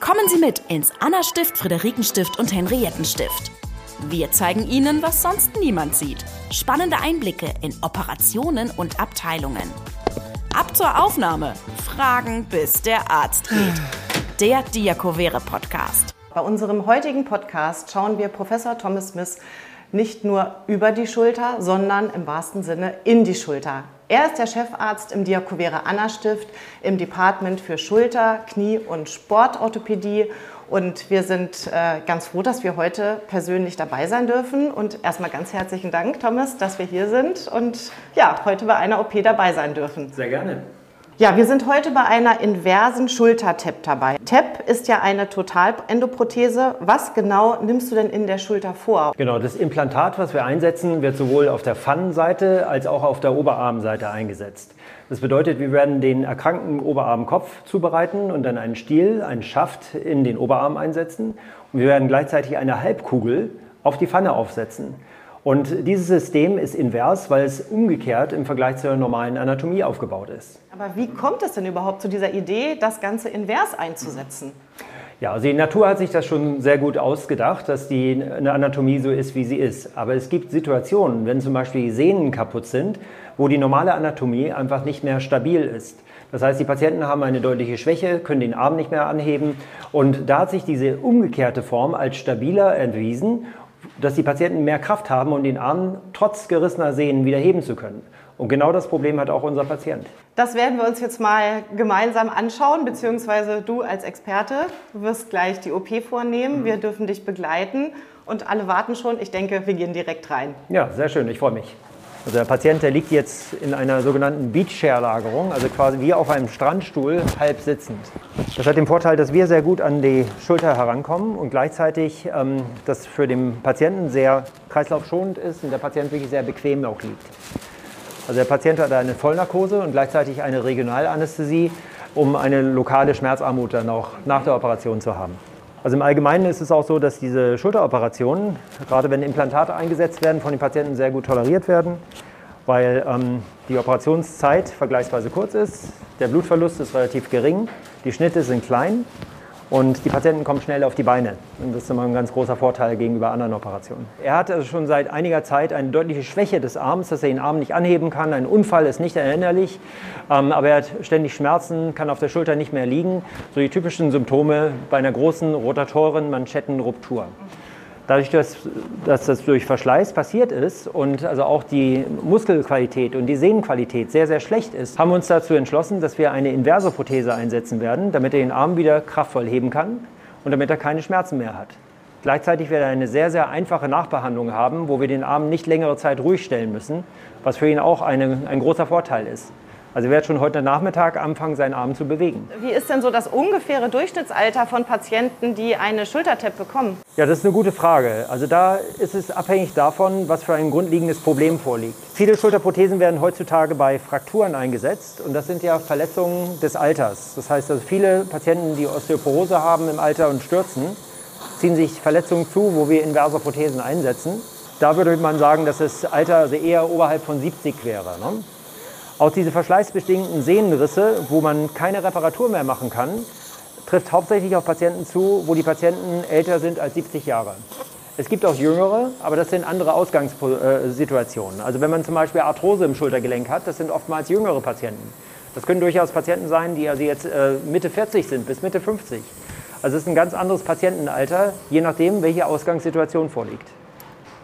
Kommen 0.00 0.28
Sie 0.28 0.38
mit 0.38 0.62
ins 0.68 0.92
Anna-Stift, 1.00 1.56
Friederikenstift 1.56 2.38
und 2.38 2.52
Henriettenstift. 2.52 3.50
Wir 4.08 4.30
zeigen 4.30 4.68
Ihnen, 4.68 5.02
was 5.02 5.22
sonst 5.22 5.56
niemand 5.58 5.96
sieht. 5.96 6.24
Spannende 6.50 6.98
Einblicke 6.98 7.54
in 7.62 7.74
Operationen 7.82 8.70
und 8.70 9.00
Abteilungen. 9.00 9.70
Ab 10.54 10.76
zur 10.76 11.02
Aufnahme. 11.02 11.54
Fragen, 11.84 12.44
bis 12.44 12.82
der 12.82 13.10
Arzt 13.10 13.48
geht. 13.48 14.40
Der 14.40 14.62
Diakovere 14.62 15.40
Podcast. 15.40 16.14
Bei 16.34 16.40
unserem 16.40 16.86
heutigen 16.86 17.24
Podcast 17.24 17.90
schauen 17.90 18.18
wir 18.18 18.28
Professor 18.28 18.76
Thomas 18.76 19.08
Smith 19.08 19.38
nicht 19.92 20.24
nur 20.24 20.56
über 20.66 20.92
die 20.92 21.06
Schulter, 21.06 21.62
sondern 21.62 22.10
im 22.10 22.26
wahrsten 22.26 22.62
Sinne 22.62 22.94
in 23.04 23.24
die 23.24 23.36
Schulter. 23.36 23.84
Er 24.08 24.26
ist 24.26 24.38
der 24.38 24.46
Chefarzt 24.46 25.12
im 25.12 25.24
Diakovere 25.24 25.86
Anna 25.86 26.10
Stift 26.10 26.48
im 26.82 26.98
Department 26.98 27.58
für 27.58 27.78
Schulter, 27.78 28.40
Knie 28.46 28.78
und 28.78 29.08
Sportorthopädie. 29.08 30.30
Und 30.68 31.08
wir 31.10 31.22
sind 31.22 31.68
äh, 31.72 32.00
ganz 32.06 32.28
froh, 32.28 32.42
dass 32.42 32.64
wir 32.64 32.76
heute 32.76 33.22
persönlich 33.28 33.76
dabei 33.76 34.06
sein 34.06 34.26
dürfen. 34.26 34.70
Und 34.70 34.98
erstmal 35.02 35.30
ganz 35.30 35.54
herzlichen 35.54 35.90
Dank, 35.90 36.20
Thomas, 36.20 36.58
dass 36.58 36.78
wir 36.78 36.84
hier 36.84 37.08
sind 37.08 37.48
und 37.48 37.92
ja, 38.14 38.44
heute 38.44 38.66
bei 38.66 38.76
einer 38.76 39.00
OP 39.00 39.22
dabei 39.22 39.54
sein 39.54 39.72
dürfen. 39.72 40.12
Sehr 40.12 40.28
gerne. 40.28 40.62
Ja, 41.16 41.36
wir 41.36 41.46
sind 41.46 41.68
heute 41.68 41.92
bei 41.92 42.02
einer 42.02 42.40
inversen 42.40 43.08
Schulter-TEP 43.08 43.84
dabei. 43.84 44.16
TEP 44.24 44.68
ist 44.68 44.88
ja 44.88 45.00
eine 45.00 45.28
Totalendoprothese. 45.28 46.74
Was 46.80 47.14
genau 47.14 47.62
nimmst 47.62 47.92
du 47.92 47.94
denn 47.94 48.10
in 48.10 48.26
der 48.26 48.38
Schulter 48.38 48.74
vor? 48.74 49.12
Genau, 49.16 49.38
das 49.38 49.54
Implantat, 49.54 50.18
was 50.18 50.34
wir 50.34 50.44
einsetzen, 50.44 51.02
wird 51.02 51.16
sowohl 51.16 51.48
auf 51.48 51.62
der 51.62 51.76
Pfannenseite 51.76 52.66
als 52.66 52.88
auch 52.88 53.04
auf 53.04 53.20
der 53.20 53.32
Oberarmseite 53.32 54.10
eingesetzt. 54.10 54.74
Das 55.08 55.20
bedeutet, 55.20 55.60
wir 55.60 55.70
werden 55.70 56.00
den 56.00 56.24
erkrankten 56.24 56.80
Oberarmkopf 56.80 57.62
zubereiten 57.62 58.32
und 58.32 58.42
dann 58.42 58.58
einen 58.58 58.74
Stiel, 58.74 59.22
einen 59.22 59.44
Schaft 59.44 59.94
in 59.94 60.24
den 60.24 60.36
Oberarm 60.36 60.76
einsetzen. 60.76 61.38
Und 61.72 61.78
wir 61.78 61.86
werden 61.86 62.08
gleichzeitig 62.08 62.56
eine 62.56 62.82
Halbkugel 62.82 63.50
auf 63.84 63.98
die 63.98 64.08
Pfanne 64.08 64.32
aufsetzen. 64.32 64.96
Und 65.44 65.86
dieses 65.86 66.06
System 66.06 66.56
ist 66.56 66.74
invers, 66.74 67.28
weil 67.30 67.44
es 67.44 67.60
umgekehrt 67.60 68.32
im 68.32 68.46
Vergleich 68.46 68.78
zur 68.78 68.96
normalen 68.96 69.36
Anatomie 69.36 69.84
aufgebaut 69.84 70.30
ist. 70.30 70.58
Aber 70.72 70.96
wie 70.96 71.06
kommt 71.06 71.42
es 71.42 71.52
denn 71.52 71.66
überhaupt 71.66 72.00
zu 72.00 72.08
dieser 72.08 72.32
Idee, 72.32 72.76
das 72.80 73.02
Ganze 73.02 73.28
invers 73.28 73.78
einzusetzen? 73.78 74.52
Ja, 75.20 75.32
also 75.32 75.46
die 75.46 75.52
Natur 75.52 75.86
hat 75.86 75.98
sich 75.98 76.10
das 76.10 76.24
schon 76.24 76.62
sehr 76.62 76.78
gut 76.78 76.96
ausgedacht, 76.96 77.68
dass 77.68 77.88
die 77.88 78.22
Anatomie 78.22 78.98
so 78.98 79.10
ist, 79.10 79.34
wie 79.34 79.44
sie 79.44 79.58
ist. 79.58 79.96
Aber 79.98 80.14
es 80.14 80.30
gibt 80.30 80.50
Situationen, 80.50 81.26
wenn 81.26 81.42
zum 81.42 81.52
Beispiel 81.52 81.82
die 81.82 81.90
Sehnen 81.90 82.30
kaputt 82.30 82.64
sind, 82.64 82.98
wo 83.36 83.46
die 83.46 83.58
normale 83.58 83.92
Anatomie 83.92 84.50
einfach 84.50 84.86
nicht 84.86 85.04
mehr 85.04 85.20
stabil 85.20 85.60
ist. 85.60 86.00
Das 86.32 86.42
heißt, 86.42 86.58
die 86.58 86.64
Patienten 86.64 87.06
haben 87.06 87.22
eine 87.22 87.40
deutliche 87.40 87.78
Schwäche, 87.78 88.18
können 88.18 88.40
den 88.40 88.54
Arm 88.54 88.76
nicht 88.76 88.90
mehr 88.90 89.06
anheben. 89.06 89.56
Und 89.92 90.28
da 90.28 90.40
hat 90.40 90.50
sich 90.50 90.64
diese 90.64 90.96
umgekehrte 90.96 91.62
Form 91.62 91.94
als 91.94 92.16
stabiler 92.16 92.74
erwiesen 92.74 93.46
dass 94.00 94.14
die 94.14 94.22
Patienten 94.22 94.64
mehr 94.64 94.78
Kraft 94.78 95.10
haben 95.10 95.32
und 95.32 95.44
den 95.44 95.58
Arm 95.58 95.98
trotz 96.12 96.48
gerissener 96.48 96.92
Sehnen 96.92 97.24
wieder 97.24 97.38
heben 97.38 97.62
zu 97.62 97.76
können. 97.76 98.02
Und 98.36 98.48
genau 98.48 98.72
das 98.72 98.88
Problem 98.88 99.20
hat 99.20 99.30
auch 99.30 99.42
unser 99.42 99.64
Patient. 99.64 100.06
Das 100.34 100.56
werden 100.56 100.78
wir 100.78 100.88
uns 100.88 101.00
jetzt 101.00 101.20
mal 101.20 101.62
gemeinsam 101.76 102.28
anschauen, 102.28 102.84
beziehungsweise 102.84 103.62
du 103.62 103.82
als 103.82 104.02
Experte 104.02 104.54
wirst 104.92 105.30
gleich 105.30 105.60
die 105.60 105.70
OP 105.70 105.88
vornehmen. 106.02 106.64
Wir 106.64 106.76
dürfen 106.76 107.06
dich 107.06 107.24
begleiten 107.24 107.92
und 108.26 108.50
alle 108.50 108.66
warten 108.66 108.96
schon. 108.96 109.20
Ich 109.20 109.30
denke, 109.30 109.66
wir 109.66 109.74
gehen 109.74 109.92
direkt 109.92 110.28
rein. 110.30 110.54
Ja, 110.68 110.90
sehr 110.90 111.08
schön, 111.08 111.28
ich 111.28 111.38
freue 111.38 111.52
mich. 111.52 111.76
Also 112.26 112.38
der 112.38 112.46
Patient, 112.46 112.82
der 112.82 112.90
liegt 112.90 113.10
jetzt 113.10 113.52
in 113.52 113.74
einer 113.74 114.00
sogenannten 114.00 114.50
Beach-Chair-Lagerung, 114.50 115.52
also 115.52 115.68
quasi 115.68 116.00
wie 116.00 116.14
auf 116.14 116.30
einem 116.30 116.48
Strandstuhl, 116.48 117.20
halb 117.38 117.60
sitzend. 117.60 117.98
Das 118.56 118.66
hat 118.66 118.78
den 118.78 118.86
Vorteil, 118.86 119.16
dass 119.16 119.34
wir 119.34 119.46
sehr 119.46 119.60
gut 119.60 119.82
an 119.82 120.00
die 120.00 120.24
Schulter 120.46 120.74
herankommen 120.74 121.36
und 121.36 121.50
gleichzeitig 121.50 122.26
ähm, 122.34 122.62
das 122.86 123.04
für 123.04 123.28
den 123.28 123.60
Patienten 123.62 124.08
sehr 124.08 124.44
kreislaufschonend 124.70 125.36
ist 125.36 125.64
und 125.64 125.70
der 125.70 125.76
Patient 125.76 126.10
wirklich 126.12 126.30
sehr 126.30 126.42
bequem 126.42 126.86
auch 126.86 127.02
liegt. 127.02 127.22
Also 128.26 128.40
der 128.40 128.46
Patient 128.46 128.78
hat 128.78 128.90
eine 128.90 129.14
Vollnarkose 129.14 129.80
und 129.80 129.92
gleichzeitig 129.92 130.42
eine 130.42 130.64
Regionalanästhesie, 130.64 131.70
um 132.14 132.36
eine 132.36 132.62
lokale 132.62 133.14
Schmerzarmut 133.14 133.74
dann 133.74 133.90
auch 133.90 134.12
nach 134.24 134.44
der 134.44 134.56
Operation 134.56 135.02
zu 135.02 135.14
haben. 135.14 135.34
Also 135.84 135.98
im 135.98 136.02
Allgemeinen 136.02 136.46
ist 136.46 136.62
es 136.62 136.72
auch 136.72 136.86
so, 136.86 136.98
dass 136.98 137.18
diese 137.18 137.58
Schulteroperationen, 137.58 138.56
gerade 138.88 139.10
wenn 139.10 139.22
Implantate 139.22 139.74
eingesetzt 139.74 140.24
werden, 140.24 140.40
von 140.40 140.50
den 140.50 140.58
Patienten 140.58 140.96
sehr 140.96 141.10
gut 141.10 141.26
toleriert 141.26 141.68
werden, 141.68 141.98
weil 142.64 143.04
ähm, 143.06 143.42
die 143.68 143.76
Operationszeit 143.76 144.70
vergleichsweise 144.70 145.28
kurz 145.28 145.52
ist, 145.52 145.88
der 146.20 146.28
Blutverlust 146.28 146.80
ist 146.80 146.94
relativ 146.94 147.28
gering, 147.28 147.68
die 148.02 148.12
Schnitte 148.12 148.42
sind 148.42 148.64
klein 148.64 149.04
und 149.70 150.04
die 150.04 150.08
Patienten 150.08 150.44
kommen 150.44 150.60
schnell 150.60 150.84
auf 150.84 150.94
die 150.94 151.02
Beine. 151.02 151.36
Und 151.58 151.74
das 151.74 151.84
ist 151.84 151.90
immer 151.90 152.02
ein 152.02 152.12
ganz 152.12 152.32
großer 152.32 152.56
Vorteil 152.56 152.96
gegenüber 152.96 153.30
anderen 153.30 153.52
Operationen. 153.54 154.06
Er 154.22 154.36
hat 154.36 154.50
also 154.50 154.64
schon 154.64 154.86
seit 154.86 155.10
einiger 155.10 155.42
Zeit 155.44 155.72
eine 155.72 155.88
deutliche 155.88 156.22
Schwäche 156.22 156.60
des 156.60 156.76
Arms, 156.76 157.08
dass 157.08 157.22
er 157.22 157.28
den 157.28 157.38
Arm 157.38 157.58
nicht 157.58 157.74
anheben 157.74 158.10
kann. 158.10 158.32
Ein 158.32 158.46
Unfall 158.46 158.86
ist 158.86 159.00
nicht 159.00 159.16
erinnerlich, 159.16 159.78
ähm, 160.30 160.52
aber 160.52 160.68
er 160.68 160.76
hat 160.76 160.90
ständig 161.02 161.34
Schmerzen, 161.34 161.94
kann 161.94 162.10
auf 162.10 162.18
der 162.18 162.28
Schulter 162.28 162.56
nicht 162.56 162.72
mehr 162.72 162.86
liegen. 162.86 163.22
So 163.54 163.60
die 163.60 163.68
typischen 163.68 164.10
Symptome 164.10 164.72
bei 164.90 164.98
einer 164.98 165.12
großen 165.12 165.54
rotatoren 165.54 166.30
Manschettenruptur. 166.30 167.26
Dadurch, 168.06 168.28
dass, 168.28 168.58
dass, 169.06 169.24
das 169.24 169.46
durch 169.46 169.64
Verschleiß 169.64 170.12
passiert 170.12 170.52
ist 170.52 170.86
und 170.86 171.24
also 171.24 171.44
auch 171.44 171.62
die 171.62 172.04
Muskelqualität 172.22 173.16
und 173.16 173.24
die 173.26 173.36
Sehnenqualität 173.36 174.12
sehr, 174.12 174.26
sehr 174.26 174.40
schlecht 174.40 174.74
ist, 174.74 174.98
haben 174.98 175.10
wir 175.10 175.14
uns 175.14 175.26
dazu 175.28 175.54
entschlossen, 175.54 176.02
dass 176.02 176.18
wir 176.18 176.30
eine 176.30 176.52
inverse 176.52 176.90
Prothese 176.90 177.34
einsetzen 177.34 177.80
werden, 177.80 178.12
damit 178.12 178.34
er 178.34 178.40
den 178.40 178.52
Arm 178.52 178.76
wieder 178.76 179.00
kraftvoll 179.00 179.46
heben 179.46 179.70
kann 179.70 180.06
und 180.44 180.50
damit 180.50 180.68
er 180.68 180.76
keine 180.76 181.02
Schmerzen 181.02 181.38
mehr 181.38 181.56
hat. 181.56 181.68
Gleichzeitig 182.22 182.68
wird 182.68 182.82
er 182.82 182.88
eine 182.88 183.08
sehr, 183.08 183.30
sehr 183.30 183.48
einfache 183.48 183.88
Nachbehandlung 183.88 184.52
haben, 184.52 184.88
wo 184.88 185.00
wir 185.00 185.08
den 185.08 185.24
Arm 185.24 185.48
nicht 185.48 185.66
längere 185.66 185.96
Zeit 185.96 186.20
ruhig 186.20 186.44
stellen 186.44 186.72
müssen, 186.72 187.04
was 187.42 187.56
für 187.56 187.70
ihn 187.70 187.78
auch 187.78 188.02
eine, 188.02 188.42
ein 188.48 188.60
großer 188.60 188.86
Vorteil 188.86 189.26
ist. 189.26 189.50
Also 189.94 190.10
wird 190.10 190.26
schon 190.26 190.40
heute 190.40 190.60
Nachmittag 190.60 191.16
anfangen, 191.16 191.54
seinen 191.54 191.72
Arm 191.72 191.94
zu 191.94 192.04
bewegen. 192.04 192.50
Wie 192.60 192.72
ist 192.72 192.90
denn 192.90 193.00
so 193.00 193.12
das 193.12 193.28
ungefähre 193.28 193.88
Durchschnittsalter 193.88 194.66
von 194.66 194.84
Patienten, 194.84 195.54
die 195.54 195.76
eine 195.76 196.04
Schultertap 196.04 196.58
bekommen? 196.58 196.98
Ja, 197.16 197.26
das 197.26 197.38
ist 197.38 197.44
eine 197.44 197.54
gute 197.54 197.70
Frage. 197.70 198.26
Also 198.28 198.48
da 198.48 198.74
ist 198.98 199.14
es 199.14 199.30
abhängig 199.30 199.72
davon, 199.74 200.28
was 200.28 200.42
für 200.42 200.54
ein 200.54 200.72
grundlegendes 200.72 201.20
Problem 201.20 201.60
vorliegt. 201.60 201.94
Viele 202.12 202.36
Schulterprothesen 202.36 202.98
werden 202.98 203.20
heutzutage 203.20 203.76
bei 203.76 204.00
Frakturen 204.00 204.56
eingesetzt 204.56 205.20
und 205.20 205.32
das 205.32 205.46
sind 205.46 205.62
ja 205.62 205.78
Verletzungen 205.78 206.58
des 206.58 206.74
Alters. 206.74 207.34
Das 207.36 207.48
heißt, 207.48 207.70
also 207.70 207.80
viele 207.86 208.24
Patienten, 208.24 208.74
die 208.74 208.88
Osteoporose 208.88 209.62
haben 209.62 209.88
im 209.88 210.00
Alter 210.00 210.28
und 210.28 210.42
stürzen, 210.42 210.96
ziehen 211.60 211.76
sich 211.76 212.00
Verletzungen 212.00 212.48
zu, 212.50 212.74
wo 212.74 212.88
wir 212.88 213.04
inverse 213.04 213.38
Prothesen 213.38 213.80
einsetzen. 213.80 214.42
Da 214.80 214.96
würde 214.96 215.16
man 215.18 215.38
sagen, 215.38 215.64
dass 215.66 215.78
das 215.78 216.04
Alter 216.04 216.38
also 216.38 216.56
eher 216.56 216.90
oberhalb 216.90 217.24
von 217.24 217.40
70 217.40 217.84
wäre. 217.84 218.18
Ne? 218.18 218.42
Auch 219.16 219.30
diese 219.30 219.52
verschleißbedingten 219.52 220.42
Sehnenrisse, 220.42 221.26
wo 221.28 221.40
man 221.40 221.72
keine 221.72 222.02
Reparatur 222.02 222.48
mehr 222.48 222.64
machen 222.64 222.90
kann, 222.90 223.10
trifft 223.86 224.10
hauptsächlich 224.10 224.56
auf 224.56 224.64
Patienten 224.64 225.06
zu, 225.06 225.44
wo 225.46 225.54
die 225.54 225.62
Patienten 225.62 226.24
älter 226.28 226.58
sind 226.58 226.80
als 226.80 226.94
70 226.94 227.24
Jahre. 227.24 227.54
Es 228.16 228.28
gibt 228.28 228.44
auch 228.44 228.56
jüngere, 228.56 229.10
aber 229.22 229.36
das 229.36 229.50
sind 229.50 229.64
andere 229.64 229.94
Ausgangssituationen. 229.94 231.60
Also 231.60 231.80
wenn 231.80 231.90
man 231.90 232.04
zum 232.04 232.14
Beispiel 232.14 232.40
Arthrose 232.40 232.84
im 232.84 232.96
Schultergelenk 232.96 233.48
hat, 233.48 233.66
das 233.66 233.76
sind 233.76 233.92
oftmals 233.92 234.28
jüngere 234.30 234.60
Patienten. 234.60 235.12
Das 235.54 235.64
können 235.64 235.80
durchaus 235.80 236.10
Patienten 236.10 236.48
sein, 236.48 236.74
die 236.74 236.88
also 236.88 237.04
jetzt 237.04 237.24
äh, 237.24 237.54
Mitte 237.70 237.90
40 237.90 238.26
sind 238.26 238.46
bis 238.46 238.62
Mitte 238.62 238.80
50. 238.80 239.22
Also 239.82 239.96
es 239.96 240.02
ist 240.02 240.08
ein 240.08 240.16
ganz 240.16 240.34
anderes 240.34 240.62
Patientenalter, 240.62 241.52
je 241.70 241.80
nachdem, 241.80 242.22
welche 242.22 242.46
Ausgangssituation 242.46 243.30
vorliegt. 243.30 243.68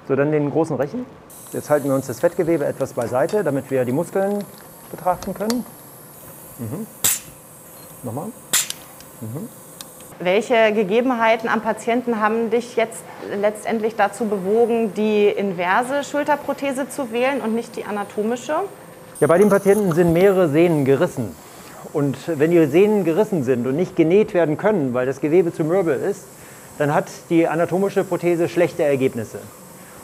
So, 0.06 0.14
dann 0.14 0.30
den 0.30 0.50
großen 0.50 0.76
Rechen. 0.76 1.06
Jetzt 1.52 1.68
halten 1.68 1.88
wir 1.88 1.94
uns 1.94 2.06
das 2.06 2.20
Fettgewebe 2.20 2.64
etwas 2.64 2.92
beiseite, 2.92 3.42
damit 3.42 3.70
wir 3.70 3.84
die 3.84 3.92
Muskeln 3.92 4.44
betrachten 4.90 5.34
können. 5.34 5.64
Mhm. 6.58 6.86
Nochmal. 8.04 8.26
Mhm. 9.20 9.48
Welche 10.20 10.72
Gegebenheiten 10.72 11.48
am 11.48 11.60
Patienten 11.60 12.20
haben 12.20 12.50
dich 12.50 12.76
jetzt 12.76 13.02
letztendlich 13.40 13.96
dazu 13.96 14.26
bewogen, 14.26 14.94
die 14.94 15.28
inverse 15.28 16.04
Schulterprothese 16.04 16.88
zu 16.88 17.10
wählen 17.10 17.40
und 17.40 17.54
nicht 17.54 17.74
die 17.74 17.84
anatomische? 17.84 18.54
Ja, 19.18 19.26
bei 19.26 19.38
den 19.38 19.48
Patienten 19.48 19.92
sind 19.92 20.12
mehrere 20.12 20.48
Sehnen 20.50 20.84
gerissen. 20.84 21.34
Und 21.92 22.16
wenn 22.26 22.52
die 22.52 22.64
Sehnen 22.66 23.04
gerissen 23.04 23.42
sind 23.42 23.66
und 23.66 23.74
nicht 23.74 23.96
genäht 23.96 24.34
werden 24.34 24.56
können, 24.56 24.94
weil 24.94 25.06
das 25.06 25.20
Gewebe 25.20 25.52
zu 25.52 25.64
mürbe 25.64 25.92
ist, 25.92 26.26
dann 26.78 26.94
hat 26.94 27.06
die 27.28 27.48
anatomische 27.48 28.04
Prothese 28.04 28.48
schlechte 28.48 28.84
Ergebnisse. 28.84 29.38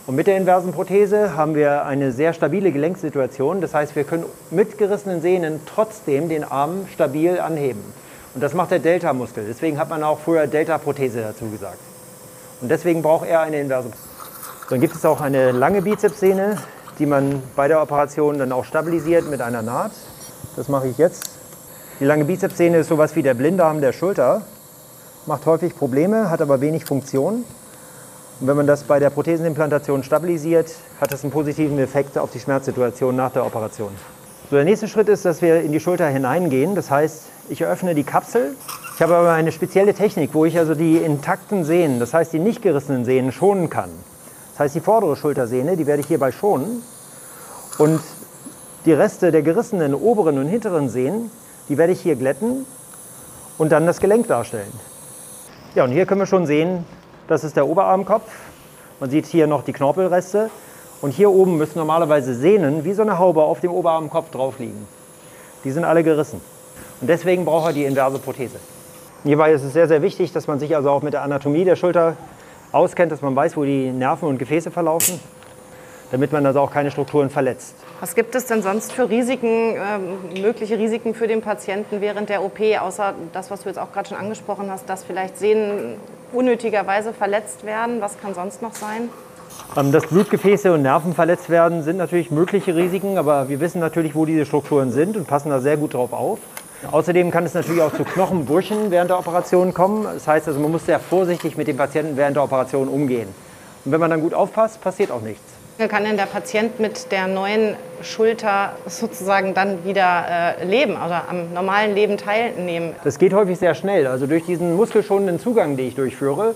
Und 0.06 0.14
mit 0.14 0.28
der 0.28 0.36
inversen 0.36 0.72
Prothese 0.72 1.36
haben 1.36 1.56
wir 1.56 1.84
eine 1.84 2.12
sehr 2.12 2.32
stabile 2.32 2.70
Gelenksituation. 2.70 3.60
Das 3.60 3.74
heißt, 3.74 3.96
wir 3.96 4.04
können 4.04 4.24
mit 4.52 4.78
gerissenen 4.78 5.20
Sehnen 5.20 5.60
trotzdem 5.66 6.28
den 6.28 6.44
Arm 6.44 6.86
stabil 6.94 7.40
anheben. 7.40 7.82
Und 8.32 8.40
das 8.40 8.54
macht 8.54 8.70
der 8.70 8.78
Delta-Muskel. 8.78 9.44
Deswegen 9.48 9.78
hat 9.78 9.90
man 9.90 10.04
auch 10.04 10.20
früher 10.20 10.46
Delta-Prothese 10.46 11.22
dazu 11.22 11.50
gesagt. 11.50 11.78
Und 12.60 12.70
deswegen 12.70 13.02
braucht 13.02 13.26
er 13.26 13.40
eine 13.40 13.60
inverse 13.60 13.88
Prothese. 13.88 14.08
Dann 14.70 14.80
gibt 14.80 14.94
es 14.94 15.04
auch 15.04 15.20
eine 15.20 15.50
lange 15.50 15.82
Bizepssehne, 15.82 16.58
die 17.00 17.06
man 17.06 17.42
bei 17.56 17.66
der 17.66 17.82
Operation 17.82 18.38
dann 18.38 18.52
auch 18.52 18.64
stabilisiert 18.64 19.28
mit 19.28 19.40
einer 19.40 19.62
Naht. 19.62 19.92
Das 20.54 20.68
mache 20.68 20.86
ich 20.86 20.98
jetzt. 20.98 21.30
Die 21.98 22.04
lange 22.04 22.24
Bizepssehne 22.24 22.78
ist 22.78 22.88
sowas 22.88 23.16
wie 23.16 23.22
der 23.22 23.34
Blinddarm 23.34 23.80
der 23.80 23.92
Schulter, 23.92 24.42
macht 25.26 25.46
häufig 25.46 25.76
Probleme, 25.76 26.30
hat 26.30 26.40
aber 26.42 26.60
wenig 26.60 26.84
Funktion. 26.84 27.44
Und 28.38 28.48
wenn 28.48 28.56
man 28.56 28.66
das 28.66 28.84
bei 28.84 28.98
der 28.98 29.10
Prothesenimplantation 29.10 30.02
stabilisiert, 30.02 30.74
hat 31.00 31.12
das 31.12 31.22
einen 31.22 31.32
positiven 31.32 31.78
Effekt 31.78 32.18
auf 32.18 32.30
die 32.30 32.38
Schmerzsituation 32.38 33.16
nach 33.16 33.32
der 33.32 33.46
Operation. 33.46 33.90
So, 34.50 34.56
der 34.56 34.64
nächste 34.64 34.88
Schritt 34.88 35.08
ist, 35.08 35.24
dass 35.24 35.40
wir 35.40 35.62
in 35.62 35.72
die 35.72 35.80
Schulter 35.80 36.06
hineingehen. 36.06 36.74
Das 36.74 36.90
heißt, 36.90 37.22
ich 37.48 37.64
öffne 37.64 37.94
die 37.94 38.04
Kapsel. 38.04 38.54
Ich 38.94 39.02
habe 39.02 39.14
aber 39.16 39.32
eine 39.32 39.52
spezielle 39.52 39.94
Technik, 39.94 40.30
wo 40.34 40.44
ich 40.44 40.58
also 40.58 40.74
die 40.74 40.98
intakten 40.98 41.64
Sehnen, 41.64 41.98
das 41.98 42.14
heißt 42.14 42.32
die 42.32 42.38
nicht 42.38 42.62
gerissenen 42.62 43.04
Sehnen, 43.04 43.32
schonen 43.32 43.70
kann. 43.70 43.90
Das 44.52 44.60
heißt, 44.60 44.74
die 44.74 44.80
vordere 44.80 45.16
Schultersehne, 45.16 45.76
die 45.76 45.86
werde 45.86 46.00
ich 46.00 46.06
hierbei 46.06 46.30
schonen. 46.30 46.82
Und 47.78 48.00
die 48.84 48.92
Reste 48.92 49.32
der 49.32 49.42
gerissenen 49.42 49.94
oberen 49.94 50.38
und 50.38 50.46
hinteren 50.46 50.88
Sehnen, 50.88 51.30
die 51.68 51.76
werde 51.76 51.92
ich 51.92 52.00
hier 52.00 52.16
glätten 52.16 52.66
und 53.58 53.72
dann 53.72 53.86
das 53.86 53.98
Gelenk 53.98 54.28
darstellen. 54.28 54.72
Ja, 55.74 55.84
und 55.84 55.90
hier 55.90 56.06
können 56.06 56.20
wir 56.20 56.26
schon 56.26 56.46
sehen, 56.46 56.84
das 57.28 57.44
ist 57.44 57.56
der 57.56 57.66
Oberarmkopf. 57.66 58.30
Man 59.00 59.10
sieht 59.10 59.26
hier 59.26 59.46
noch 59.46 59.62
die 59.64 59.72
Knorpelreste. 59.72 60.50
Und 61.02 61.10
hier 61.10 61.30
oben 61.30 61.58
müssen 61.58 61.78
normalerweise 61.78 62.34
Sehnen 62.34 62.84
wie 62.84 62.94
so 62.94 63.02
eine 63.02 63.18
Haube 63.18 63.42
auf 63.42 63.60
dem 63.60 63.70
Oberarmkopf 63.70 64.30
drauf 64.30 64.58
liegen. 64.58 64.88
Die 65.64 65.70
sind 65.70 65.84
alle 65.84 66.02
gerissen. 66.02 66.40
Und 67.00 67.08
deswegen 67.08 67.44
braucht 67.44 67.66
er 67.66 67.72
die 67.74 67.84
inverse 67.84 68.18
Prothese. 68.18 68.58
Hierbei 69.22 69.52
ist 69.52 69.62
es 69.62 69.72
sehr, 69.72 69.88
sehr 69.88 70.02
wichtig, 70.02 70.32
dass 70.32 70.46
man 70.46 70.58
sich 70.58 70.74
also 70.74 70.90
auch 70.90 71.02
mit 71.02 71.12
der 71.12 71.22
Anatomie 71.22 71.64
der 71.64 71.76
Schulter 71.76 72.16
auskennt, 72.72 73.12
dass 73.12 73.22
man 73.22 73.36
weiß, 73.36 73.56
wo 73.56 73.64
die 73.64 73.90
Nerven 73.90 74.28
und 74.28 74.38
Gefäße 74.38 74.70
verlaufen, 74.70 75.20
damit 76.10 76.32
man 76.32 76.46
also 76.46 76.60
auch 76.60 76.70
keine 76.70 76.90
Strukturen 76.90 77.28
verletzt. 77.28 77.74
Was 78.00 78.14
gibt 78.14 78.34
es 78.34 78.46
denn 78.46 78.62
sonst 78.62 78.92
für 78.92 79.10
Risiken, 79.10 79.76
äh, 79.76 80.40
mögliche 80.40 80.78
Risiken 80.78 81.14
für 81.14 81.26
den 81.26 81.40
Patienten 81.42 82.00
während 82.00 82.28
der 82.28 82.42
OP, 82.42 82.60
außer 82.80 83.14
das, 83.32 83.50
was 83.50 83.62
du 83.62 83.68
jetzt 83.68 83.78
auch 83.78 83.92
gerade 83.92 84.08
schon 84.08 84.18
angesprochen 84.18 84.70
hast, 84.70 84.88
dass 84.88 85.04
vielleicht 85.04 85.38
Sehnen 85.38 85.96
unnötigerweise 86.32 87.12
verletzt 87.12 87.64
werden? 87.64 88.00
Was 88.00 88.18
kann 88.20 88.34
sonst 88.34 88.62
noch 88.62 88.74
sein? 88.74 89.08
Ähm, 89.76 89.92
dass 89.92 90.06
Blutgefäße 90.06 90.72
und 90.72 90.82
Nerven 90.82 91.14
verletzt 91.14 91.50
werden, 91.50 91.82
sind 91.82 91.96
natürlich 91.96 92.30
mögliche 92.30 92.74
Risiken, 92.74 93.18
aber 93.18 93.48
wir 93.48 93.60
wissen 93.60 93.80
natürlich, 93.80 94.14
wo 94.14 94.24
diese 94.24 94.46
Strukturen 94.46 94.92
sind 94.92 95.16
und 95.16 95.26
passen 95.26 95.50
da 95.50 95.60
sehr 95.60 95.76
gut 95.76 95.94
drauf 95.94 96.12
auf. 96.12 96.38
Außerdem 96.90 97.30
kann 97.30 97.44
es 97.44 97.54
natürlich 97.54 97.82
auch 97.82 97.94
zu 97.94 98.04
Knochenbrüchen 98.04 98.90
während 98.90 99.10
der 99.10 99.18
Operation 99.18 99.72
kommen. 99.72 100.04
Das 100.04 100.28
heißt 100.28 100.46
also, 100.46 100.60
man 100.60 100.70
muss 100.70 100.86
sehr 100.86 101.00
vorsichtig 101.00 101.56
mit 101.56 101.68
dem 101.68 101.76
Patienten 101.76 102.16
während 102.16 102.36
der 102.36 102.44
Operation 102.44 102.88
umgehen. 102.88 103.28
Und 103.84 103.92
wenn 103.92 104.00
man 104.00 104.10
dann 104.10 104.20
gut 104.20 104.34
aufpasst, 104.34 104.80
passiert 104.80 105.10
auch 105.10 105.22
nichts. 105.22 105.42
Kann 105.78 106.04
denn 106.04 106.16
der 106.16 106.24
Patient 106.24 106.80
mit 106.80 107.12
der 107.12 107.26
neuen 107.26 107.76
Schulter 108.00 108.72
sozusagen 108.86 109.52
dann 109.52 109.84
wieder 109.84 110.56
äh, 110.58 110.64
leben 110.64 110.92
oder 110.92 111.24
am 111.28 111.52
normalen 111.52 111.94
Leben 111.94 112.16
teilnehmen? 112.16 112.94
Das 113.04 113.18
geht 113.18 113.34
häufig 113.34 113.58
sehr 113.58 113.74
schnell. 113.74 114.06
Also 114.06 114.26
durch 114.26 114.44
diesen 114.46 114.74
muskelschonenden 114.74 115.38
Zugang, 115.38 115.76
den 115.76 115.88
ich 115.88 115.94
durchführe, 115.94 116.54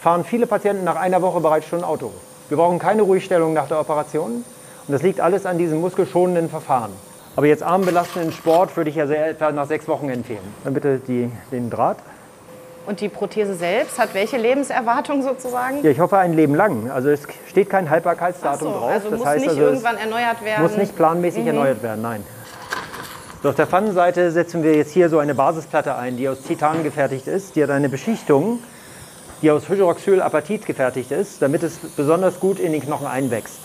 fahren 0.00 0.24
viele 0.24 0.46
Patienten 0.46 0.84
nach 0.84 0.96
einer 0.96 1.20
Woche 1.20 1.40
bereits 1.40 1.66
schon 1.66 1.84
Auto. 1.84 2.12
Wir 2.48 2.56
brauchen 2.56 2.78
keine 2.78 3.02
Ruhigstellung 3.02 3.52
nach 3.52 3.68
der 3.68 3.78
Operation. 3.78 4.44
Und 4.88 4.92
das 4.92 5.02
liegt 5.02 5.20
alles 5.20 5.44
an 5.44 5.58
diesem 5.58 5.80
muskelschonenden 5.80 6.48
Verfahren. 6.48 6.92
Aber 7.36 7.46
jetzt 7.46 7.62
armbelastenden 7.62 8.32
Sport 8.32 8.76
würde 8.76 8.90
ich 8.90 8.98
also 8.98 9.12
etwa 9.12 9.52
nach 9.52 9.66
sechs 9.66 9.86
Wochen 9.86 10.08
empfehlen. 10.08 10.40
Dann 10.64 10.74
bitte 10.74 10.98
die, 10.98 11.30
den 11.50 11.68
Draht. 11.68 11.98
Und 12.84 13.00
die 13.00 13.08
Prothese 13.08 13.54
selbst 13.54 13.98
hat 13.98 14.12
welche 14.12 14.36
Lebenserwartung 14.36 15.22
sozusagen? 15.22 15.82
Ja, 15.84 15.90
ich 15.90 16.00
hoffe 16.00 16.18
ein 16.18 16.32
Leben 16.32 16.54
lang. 16.54 16.90
Also 16.90 17.10
es 17.10 17.22
steht 17.46 17.70
kein 17.70 17.88
Haltbarkeitsdatum 17.88 18.72
so, 18.72 18.78
drauf. 18.78 18.90
Also 18.90 19.10
das 19.10 19.18
muss 19.18 19.28
heißt 19.28 19.40
nicht 19.40 19.50
also, 19.50 19.62
irgendwann 19.62 19.96
erneuert 19.96 20.44
werden. 20.44 20.62
Muss 20.62 20.76
nicht 20.76 20.96
planmäßig 20.96 21.42
mhm. 21.42 21.48
erneuert 21.48 21.82
werden, 21.82 22.02
nein. 22.02 22.24
So, 23.42 23.48
auf 23.48 23.54
der 23.54 23.66
Pfannenseite 23.66 24.30
setzen 24.30 24.62
wir 24.62 24.74
jetzt 24.76 24.92
hier 24.92 25.08
so 25.08 25.18
eine 25.18 25.34
Basisplatte 25.34 25.96
ein, 25.96 26.16
die 26.16 26.28
aus 26.28 26.42
Titan 26.42 26.82
gefertigt 26.82 27.26
ist. 27.26 27.56
Die 27.56 27.62
hat 27.62 27.70
eine 27.70 27.88
Beschichtung, 27.88 28.60
die 29.42 29.50
aus 29.50 29.68
Hydroxylapatit 29.68 30.66
gefertigt 30.66 31.10
ist, 31.10 31.42
damit 31.42 31.62
es 31.62 31.78
besonders 31.96 32.40
gut 32.40 32.58
in 32.58 32.72
den 32.72 32.80
Knochen 32.80 33.06
einwächst. 33.06 33.58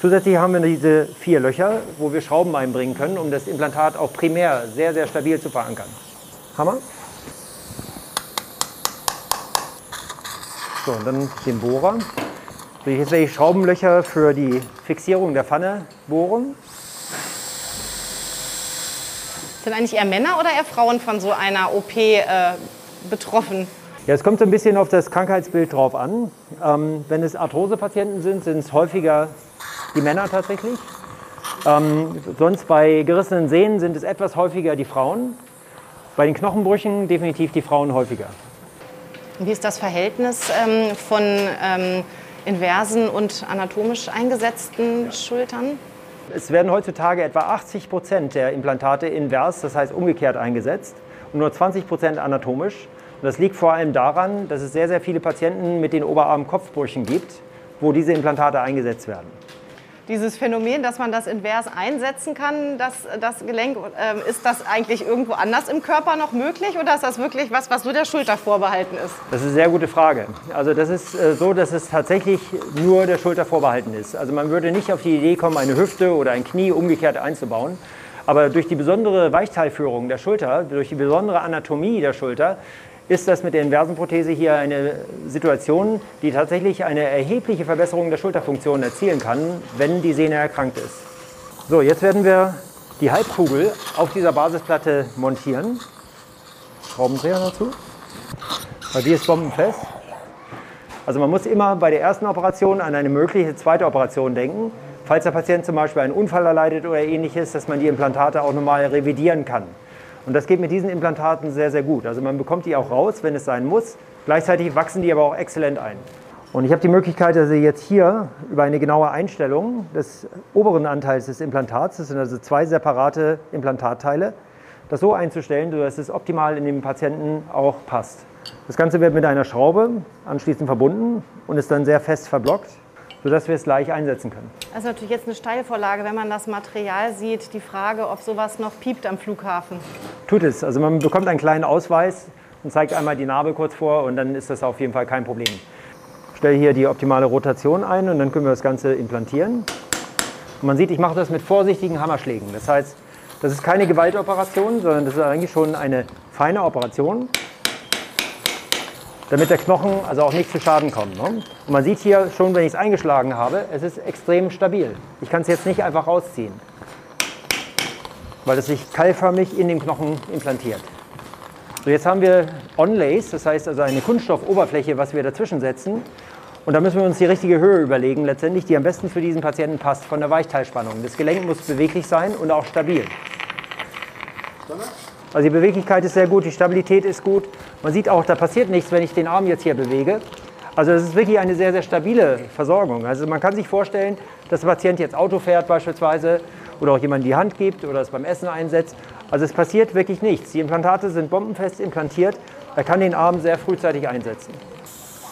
Zusätzlich 0.00 0.36
haben 0.36 0.54
wir 0.54 0.60
diese 0.60 1.06
vier 1.06 1.40
Löcher, 1.40 1.80
wo 1.98 2.12
wir 2.12 2.22
Schrauben 2.22 2.56
einbringen 2.56 2.94
können, 2.94 3.18
um 3.18 3.30
das 3.30 3.46
Implantat 3.46 3.98
auch 3.98 4.12
primär 4.14 4.64
sehr, 4.74 4.94
sehr 4.94 5.06
stabil 5.06 5.38
zu 5.38 5.50
verankern. 5.50 5.88
Hammer. 6.56 6.78
So, 10.86 10.92
und 10.92 11.06
dann 11.06 11.30
den 11.44 11.60
Bohrer. 11.60 11.98
So, 12.84 12.90
jetzt 12.90 13.10
werde 13.10 13.24
ich 13.24 13.34
Schraubenlöcher 13.34 14.02
für 14.02 14.32
die 14.32 14.62
Fixierung 14.84 15.34
der 15.34 15.44
Pfanne 15.44 15.84
bohren. 16.06 16.54
Sind 19.62 19.74
eigentlich 19.74 19.94
eher 19.94 20.06
Männer 20.06 20.38
oder 20.40 20.50
eher 20.50 20.64
Frauen 20.64 20.98
von 20.98 21.20
so 21.20 21.32
einer 21.32 21.74
OP 21.74 21.94
äh, 21.94 22.22
betroffen? 23.10 23.66
Ja, 24.06 24.14
es 24.14 24.24
kommt 24.24 24.38
so 24.38 24.46
ein 24.46 24.50
bisschen 24.50 24.78
auf 24.78 24.88
das 24.88 25.10
Krankheitsbild 25.10 25.74
drauf 25.74 25.94
an. 25.94 26.30
Ähm, 26.64 27.04
wenn 27.10 27.22
es 27.22 27.36
Arthrosepatienten 27.36 28.22
sind, 28.22 28.44
sind 28.44 28.56
es 28.56 28.72
häufiger 28.72 29.28
die 29.94 30.00
Männer 30.00 30.30
tatsächlich. 30.30 30.78
Ähm, 31.66 32.22
sonst 32.38 32.66
bei 32.66 33.02
gerissenen 33.02 33.50
Sehnen 33.50 33.80
sind 33.80 33.96
es 33.96 34.02
etwas 34.02 34.34
häufiger 34.34 34.76
die 34.76 34.86
Frauen. 34.86 35.36
Bei 36.16 36.24
den 36.24 36.34
Knochenbrüchen 36.34 37.06
definitiv 37.06 37.52
die 37.52 37.60
Frauen 37.60 37.92
häufiger. 37.92 38.28
Wie 39.42 39.52
ist 39.52 39.64
das 39.64 39.78
Verhältnis 39.78 40.50
ähm, 40.50 40.94
von 40.94 41.22
ähm, 41.22 42.04
inversen 42.44 43.08
und 43.08 43.46
anatomisch 43.48 44.10
eingesetzten 44.10 45.10
Schultern? 45.12 45.78
Es 46.34 46.50
werden 46.50 46.70
heutzutage 46.70 47.22
etwa 47.22 47.40
80 47.40 47.88
Prozent 47.88 48.34
der 48.34 48.52
Implantate 48.52 49.06
invers, 49.06 49.62
das 49.62 49.74
heißt 49.74 49.94
umgekehrt 49.94 50.36
eingesetzt, 50.36 50.94
und 51.32 51.38
nur 51.38 51.50
20 51.50 51.88
Prozent 51.88 52.18
anatomisch. 52.18 52.86
Und 53.22 53.26
das 53.26 53.38
liegt 53.38 53.56
vor 53.56 53.72
allem 53.72 53.94
daran, 53.94 54.46
dass 54.48 54.60
es 54.60 54.74
sehr, 54.74 54.88
sehr 54.88 55.00
viele 55.00 55.20
Patienten 55.20 55.80
mit 55.80 55.94
den 55.94 56.04
Oberarm-Kopfbrüchen 56.04 57.06
gibt, 57.06 57.32
wo 57.80 57.92
diese 57.92 58.12
Implantate 58.12 58.60
eingesetzt 58.60 59.08
werden 59.08 59.28
dieses 60.10 60.36
Phänomen, 60.36 60.82
dass 60.82 60.98
man 60.98 61.12
das 61.12 61.26
invers 61.26 61.66
einsetzen 61.74 62.34
kann, 62.34 62.76
das, 62.76 62.92
das 63.20 63.46
Gelenk, 63.46 63.78
äh, 63.78 64.28
ist 64.28 64.44
das 64.44 64.66
eigentlich 64.66 65.06
irgendwo 65.06 65.32
anders 65.32 65.68
im 65.68 65.82
Körper 65.82 66.16
noch 66.16 66.32
möglich 66.32 66.76
oder 66.78 66.94
ist 66.96 67.04
das 67.04 67.18
wirklich 67.18 67.50
was, 67.50 67.70
was 67.70 67.84
nur 67.84 67.92
der 67.92 68.04
Schulter 68.04 68.36
vorbehalten 68.36 68.96
ist? 68.96 69.14
Das 69.30 69.40
ist 69.40 69.46
eine 69.46 69.54
sehr 69.54 69.68
gute 69.68 69.88
Frage. 69.88 70.26
Also 70.52 70.74
das 70.74 70.88
ist 70.88 71.14
äh, 71.14 71.34
so, 71.34 71.54
dass 71.54 71.72
es 71.72 71.88
tatsächlich 71.88 72.40
nur 72.74 73.06
der 73.06 73.18
Schulter 73.18 73.44
vorbehalten 73.44 73.94
ist. 73.94 74.16
Also 74.16 74.32
man 74.32 74.50
würde 74.50 74.72
nicht 74.72 74.92
auf 74.92 75.02
die 75.02 75.16
Idee 75.16 75.36
kommen, 75.36 75.56
eine 75.56 75.76
Hüfte 75.76 76.14
oder 76.14 76.32
ein 76.32 76.44
Knie 76.44 76.72
umgekehrt 76.72 77.16
einzubauen. 77.16 77.78
Aber 78.26 78.50
durch 78.50 78.68
die 78.68 78.74
besondere 78.74 79.32
Weichteilführung 79.32 80.08
der 80.08 80.18
Schulter, 80.18 80.64
durch 80.64 80.88
die 80.88 80.94
besondere 80.96 81.40
Anatomie 81.40 82.00
der 82.00 82.12
Schulter, 82.12 82.58
ist 83.10 83.26
das 83.26 83.42
mit 83.42 83.54
der 83.54 83.62
inversen 83.62 83.96
Prothese 83.96 84.30
hier 84.30 84.54
eine 84.54 85.00
Situation, 85.26 86.00
die 86.22 86.30
tatsächlich 86.30 86.84
eine 86.84 87.00
erhebliche 87.00 87.64
Verbesserung 87.64 88.08
der 88.08 88.18
Schulterfunktion 88.18 88.84
erzielen 88.84 89.18
kann, 89.18 89.60
wenn 89.76 90.00
die 90.00 90.12
Sehne 90.12 90.36
erkrankt 90.36 90.78
ist. 90.78 90.94
So, 91.68 91.82
jetzt 91.82 92.02
werden 92.02 92.22
wir 92.22 92.54
die 93.00 93.10
Halbkugel 93.10 93.72
auf 93.96 94.12
dieser 94.12 94.32
Basisplatte 94.32 95.06
montieren. 95.16 95.80
Schraubendreher 96.88 97.40
dazu. 97.40 97.72
Weil 98.92 99.02
die 99.02 99.10
ist 99.10 99.26
bombenfest. 99.26 99.80
Also 101.04 101.18
man 101.18 101.30
muss 101.30 101.46
immer 101.46 101.74
bei 101.74 101.90
der 101.90 102.00
ersten 102.00 102.26
Operation 102.26 102.80
an 102.80 102.94
eine 102.94 103.08
mögliche 103.08 103.56
zweite 103.56 103.86
Operation 103.86 104.36
denken. 104.36 104.70
Falls 105.04 105.24
der 105.24 105.32
Patient 105.32 105.66
zum 105.66 105.74
Beispiel 105.74 106.02
einen 106.02 106.12
Unfall 106.12 106.46
erleidet 106.46 106.86
oder 106.86 107.00
ähnliches, 107.00 107.50
dass 107.50 107.66
man 107.66 107.80
die 107.80 107.88
Implantate 107.88 108.40
auch 108.40 108.52
nochmal 108.52 108.86
revidieren 108.86 109.44
kann. 109.44 109.64
Und 110.26 110.34
das 110.34 110.46
geht 110.46 110.60
mit 110.60 110.70
diesen 110.70 110.90
Implantaten 110.90 111.50
sehr, 111.50 111.70
sehr 111.70 111.82
gut. 111.82 112.06
Also 112.06 112.20
man 112.20 112.38
bekommt 112.38 112.66
die 112.66 112.76
auch 112.76 112.90
raus, 112.90 113.22
wenn 113.22 113.34
es 113.34 113.44
sein 113.44 113.64
muss. 113.64 113.96
Gleichzeitig 114.26 114.74
wachsen 114.74 115.02
die 115.02 115.10
aber 115.10 115.22
auch 115.22 115.34
exzellent 115.34 115.78
ein. 115.78 115.96
Und 116.52 116.64
ich 116.64 116.72
habe 116.72 116.82
die 116.82 116.88
Möglichkeit, 116.88 117.36
also 117.36 117.54
jetzt 117.54 117.82
hier 117.82 118.28
über 118.50 118.64
eine 118.64 118.80
genaue 118.80 119.10
Einstellung 119.10 119.86
des 119.94 120.26
oberen 120.52 120.84
Anteils 120.84 121.26
des 121.26 121.40
Implantats, 121.40 121.98
das 121.98 122.08
sind 122.08 122.18
also 122.18 122.38
zwei 122.38 122.66
separate 122.66 123.38
Implantatteile, 123.52 124.32
das 124.88 124.98
so 124.98 125.14
einzustellen, 125.14 125.70
dass 125.70 125.96
es 125.96 126.10
optimal 126.10 126.58
in 126.58 126.64
den 126.64 126.82
Patienten 126.82 127.44
auch 127.52 127.76
passt. 127.86 128.26
Das 128.66 128.76
Ganze 128.76 129.00
wird 129.00 129.14
mit 129.14 129.24
einer 129.24 129.44
Schraube 129.44 129.90
anschließend 130.26 130.66
verbunden 130.66 131.22
und 131.46 131.56
ist 131.56 131.70
dann 131.70 131.84
sehr 131.84 132.00
fest 132.00 132.28
verblockt 132.28 132.70
sodass 133.22 133.48
wir 133.48 133.54
es 133.54 133.64
gleich 133.64 133.92
einsetzen 133.92 134.30
können. 134.30 134.50
Das 134.70 134.80
ist 134.80 134.84
natürlich 134.84 135.10
jetzt 135.10 135.26
eine 135.26 135.34
Steilvorlage, 135.34 136.04
wenn 136.04 136.14
man 136.14 136.30
das 136.30 136.46
Material 136.46 137.12
sieht, 137.14 137.52
die 137.52 137.60
Frage, 137.60 138.08
ob 138.08 138.20
sowas 138.20 138.58
noch 138.58 138.72
piept 138.80 139.06
am 139.06 139.18
Flughafen. 139.18 139.78
Tut 140.26 140.42
es. 140.42 140.64
Also 140.64 140.80
man 140.80 140.98
bekommt 140.98 141.28
einen 141.28 141.38
kleinen 141.38 141.64
Ausweis 141.64 142.28
und 142.62 142.72
zeigt 142.72 142.92
einmal 142.92 143.16
die 143.16 143.26
Narbe 143.26 143.52
kurz 143.52 143.74
vor 143.74 144.04
und 144.04 144.16
dann 144.16 144.34
ist 144.34 144.50
das 144.50 144.62
auf 144.62 144.80
jeden 144.80 144.92
Fall 144.92 145.06
kein 145.06 145.24
Problem. 145.24 145.48
Ich 146.32 146.38
stelle 146.38 146.56
hier 146.56 146.72
die 146.72 146.86
optimale 146.86 147.26
Rotation 147.26 147.84
ein 147.84 148.08
und 148.08 148.18
dann 148.18 148.32
können 148.32 148.46
wir 148.46 148.50
das 148.50 148.62
Ganze 148.62 148.94
implantieren. 148.94 149.64
Und 150.62 150.66
man 150.66 150.76
sieht, 150.76 150.90
ich 150.90 150.98
mache 150.98 151.14
das 151.14 151.30
mit 151.30 151.42
vorsichtigen 151.42 152.00
Hammerschlägen. 152.00 152.48
Das 152.52 152.68
heißt, 152.68 152.96
das 153.42 153.52
ist 153.52 153.62
keine 153.62 153.86
Gewaltoperation, 153.86 154.82
sondern 154.82 155.04
das 155.04 155.14
ist 155.14 155.20
eigentlich 155.20 155.50
schon 155.50 155.74
eine 155.74 156.04
feine 156.32 156.62
Operation 156.62 157.28
damit 159.30 159.48
der 159.48 159.58
Knochen 159.58 159.92
also 160.08 160.22
auch 160.22 160.32
nicht 160.32 160.50
zu 160.50 160.60
Schaden 160.60 160.90
kommt. 160.90 161.16
Ne? 161.16 161.42
Und 161.66 161.72
man 161.72 161.84
sieht 161.84 162.00
hier 162.00 162.30
schon, 162.36 162.54
wenn 162.54 162.62
ich 162.62 162.72
es 162.72 162.74
eingeschlagen 162.74 163.34
habe, 163.36 163.64
es 163.72 163.82
ist 163.82 163.98
extrem 163.98 164.50
stabil. 164.50 164.94
Ich 165.20 165.30
kann 165.30 165.42
es 165.42 165.48
jetzt 165.48 165.66
nicht 165.66 165.82
einfach 165.82 166.06
rausziehen. 166.06 166.52
weil 168.44 168.58
es 168.58 168.66
sich 168.66 168.92
keilförmig 168.92 169.58
in 169.58 169.68
den 169.68 169.78
Knochen 169.78 170.18
implantiert. 170.32 170.80
So, 171.84 171.90
jetzt 171.90 172.04
haben 172.06 172.20
wir 172.20 172.46
Onlays, 172.76 173.30
das 173.30 173.46
heißt 173.46 173.68
also 173.68 173.82
eine 173.82 174.00
Kunststoffoberfläche, 174.00 174.98
was 174.98 175.14
wir 175.14 175.22
dazwischen 175.22 175.60
setzen. 175.60 176.02
Und 176.66 176.74
da 176.74 176.80
müssen 176.80 176.98
wir 176.98 177.06
uns 177.06 177.18
die 177.18 177.26
richtige 177.26 177.58
Höhe 177.58 177.78
überlegen, 177.78 178.24
letztendlich, 178.24 178.64
die 178.64 178.76
am 178.76 178.82
besten 178.82 179.08
für 179.08 179.20
diesen 179.20 179.40
Patienten 179.40 179.78
passt, 179.78 180.04
von 180.04 180.20
der 180.20 180.30
Weichteilspannung. 180.30 181.02
Das 181.02 181.16
Gelenk 181.16 181.46
muss 181.46 181.58
beweglich 181.58 182.06
sein 182.06 182.34
und 182.34 182.50
auch 182.50 182.66
stabil. 182.66 183.04
Also 185.32 185.44
die 185.44 185.50
Beweglichkeit 185.50 186.04
ist 186.04 186.14
sehr 186.14 186.26
gut, 186.26 186.44
die 186.44 186.50
Stabilität 186.50 187.04
ist 187.04 187.22
gut. 187.22 187.44
Man 187.82 187.92
sieht 187.92 188.08
auch, 188.08 188.24
da 188.24 188.34
passiert 188.34 188.68
nichts, 188.68 188.90
wenn 188.90 189.02
ich 189.02 189.14
den 189.14 189.28
Arm 189.28 189.46
jetzt 189.46 189.62
hier 189.62 189.74
bewege. 189.74 190.20
Also 190.74 190.92
es 190.92 191.02
ist 191.04 191.14
wirklich 191.14 191.38
eine 191.38 191.54
sehr, 191.54 191.72
sehr 191.72 191.82
stabile 191.82 192.40
Versorgung. 192.54 193.06
Also 193.06 193.26
man 193.26 193.38
kann 193.38 193.54
sich 193.54 193.68
vorstellen, 193.68 194.18
dass 194.48 194.60
der 194.60 194.68
Patient 194.68 194.98
jetzt 194.98 195.14
Auto 195.14 195.38
fährt 195.38 195.68
beispielsweise 195.68 196.40
oder 196.80 196.92
auch 196.92 196.98
jemand 196.98 197.24
die 197.24 197.34
Hand 197.34 197.58
gibt 197.58 197.84
oder 197.84 198.00
es 198.00 198.10
beim 198.10 198.24
Essen 198.24 198.48
einsetzt. 198.48 198.96
Also 199.30 199.44
es 199.44 199.52
passiert 199.52 199.94
wirklich 199.94 200.22
nichts. 200.22 200.52
Die 200.52 200.60
Implantate 200.60 201.10
sind 201.10 201.30
bombenfest 201.30 201.78
implantiert. 201.78 202.36
Er 202.74 202.82
kann 202.82 203.00
den 203.00 203.14
Arm 203.14 203.40
sehr 203.40 203.58
frühzeitig 203.58 204.08
einsetzen. 204.08 204.52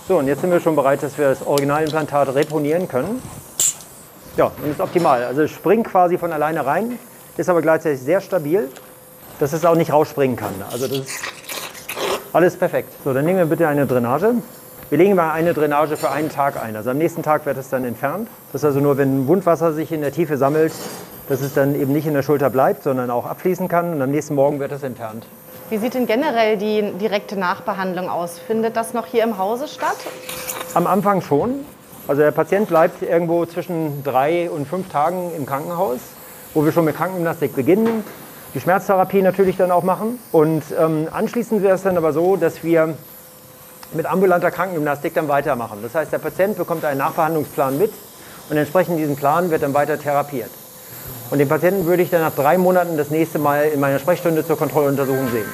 So, 0.06 0.18
und 0.18 0.28
jetzt 0.28 0.40
sind 0.40 0.50
wir 0.50 0.60
schon 0.60 0.76
bereit, 0.76 1.02
dass 1.02 1.18
wir 1.18 1.28
das 1.28 1.46
Originalimplantat 1.46 2.34
reponieren 2.34 2.88
können. 2.88 3.20
Ja, 4.36 4.52
und 4.62 4.70
ist 4.70 4.80
optimal. 4.80 5.24
Also 5.24 5.42
es 5.42 5.50
springt 5.50 5.88
quasi 5.88 6.18
von 6.18 6.32
alleine 6.32 6.64
rein, 6.64 6.98
ist 7.36 7.48
aber 7.48 7.62
gleichzeitig 7.62 8.00
sehr 8.00 8.20
stabil, 8.20 8.68
dass 9.38 9.52
es 9.52 9.64
auch 9.64 9.74
nicht 9.74 9.92
rausspringen 9.92 10.36
kann. 10.36 10.54
Also 10.70 10.86
das 10.88 10.98
ist 10.98 11.20
alles 12.32 12.56
perfekt. 12.56 12.92
So, 13.04 13.12
dann 13.12 13.24
nehmen 13.24 13.38
wir 13.38 13.46
bitte 13.46 13.68
eine 13.68 13.86
Drainage. 13.86 14.34
Wir 14.90 14.98
legen 14.98 15.14
mal 15.14 15.32
eine 15.32 15.54
Drainage 15.54 15.96
für 15.96 16.10
einen 16.10 16.30
Tag 16.30 16.62
ein. 16.62 16.74
Also 16.74 16.90
am 16.90 16.98
nächsten 16.98 17.22
Tag 17.22 17.44
wird 17.46 17.58
es 17.58 17.68
dann 17.68 17.84
entfernt. 17.84 18.28
Das 18.52 18.62
ist 18.62 18.66
also 18.66 18.80
nur, 18.80 18.96
wenn 18.96 19.26
Wundwasser 19.26 19.72
sich 19.72 19.92
in 19.92 20.00
der 20.00 20.12
Tiefe 20.12 20.36
sammelt, 20.36 20.72
dass 21.28 21.42
es 21.42 21.52
dann 21.52 21.74
eben 21.74 21.92
nicht 21.92 22.06
in 22.06 22.14
der 22.14 22.22
Schulter 22.22 22.48
bleibt, 22.48 22.82
sondern 22.82 23.10
auch 23.10 23.26
abfließen 23.26 23.68
kann. 23.68 23.92
Und 23.92 24.02
am 24.02 24.10
nächsten 24.10 24.34
Morgen 24.34 24.60
wird 24.60 24.72
es 24.72 24.82
entfernt. 24.82 25.26
Wie 25.68 25.76
sieht 25.76 25.92
denn 25.92 26.06
generell 26.06 26.56
die 26.56 26.92
direkte 26.98 27.38
Nachbehandlung 27.38 28.08
aus? 28.08 28.38
Findet 28.38 28.76
das 28.76 28.94
noch 28.94 29.04
hier 29.04 29.24
im 29.24 29.36
Hause 29.36 29.68
statt? 29.68 29.98
Am 30.72 30.86
Anfang 30.86 31.20
schon. 31.20 31.66
Also 32.06 32.22
der 32.22 32.30
Patient 32.30 32.68
bleibt 32.68 33.02
irgendwo 33.02 33.44
zwischen 33.44 34.02
drei 34.02 34.48
und 34.50 34.66
fünf 34.66 34.88
Tagen 34.88 35.30
im 35.36 35.44
Krankenhaus, 35.44 35.98
wo 36.54 36.64
wir 36.64 36.72
schon 36.72 36.86
mit 36.86 36.96
Krankengymnastik 36.96 37.54
beginnen, 37.54 38.02
die 38.54 38.60
Schmerztherapie 38.60 39.22
natürlich 39.22 39.56
dann 39.56 39.70
auch 39.70 39.82
machen. 39.82 40.18
Und 40.32 40.62
ähm, 40.78 41.08
anschließend 41.10 41.62
wäre 41.62 41.74
es 41.74 41.82
dann 41.82 41.96
aber 41.96 42.12
so, 42.12 42.36
dass 42.36 42.62
wir 42.62 42.94
mit 43.92 44.06
ambulanter 44.06 44.50
Krankengymnastik 44.50 45.14
dann 45.14 45.28
weitermachen. 45.28 45.78
Das 45.82 45.94
heißt, 45.94 46.12
der 46.12 46.18
Patient 46.18 46.56
bekommt 46.56 46.84
einen 46.84 46.98
Nachbehandlungsplan 46.98 47.78
mit 47.78 47.92
und 48.50 48.56
entsprechend 48.56 48.98
diesem 48.98 49.16
Plan 49.16 49.50
wird 49.50 49.62
dann 49.62 49.74
weiter 49.74 49.98
therapiert. 49.98 50.50
Und 51.30 51.38
den 51.38 51.48
Patienten 51.48 51.86
würde 51.86 52.02
ich 52.02 52.10
dann 52.10 52.22
nach 52.22 52.34
drei 52.34 52.56
Monaten 52.56 52.96
das 52.96 53.10
nächste 53.10 53.38
Mal 53.38 53.64
in 53.68 53.80
meiner 53.80 53.98
Sprechstunde 53.98 54.46
zur 54.46 54.56
Kontrolluntersuchung 54.56 55.28
sehen. 55.30 55.48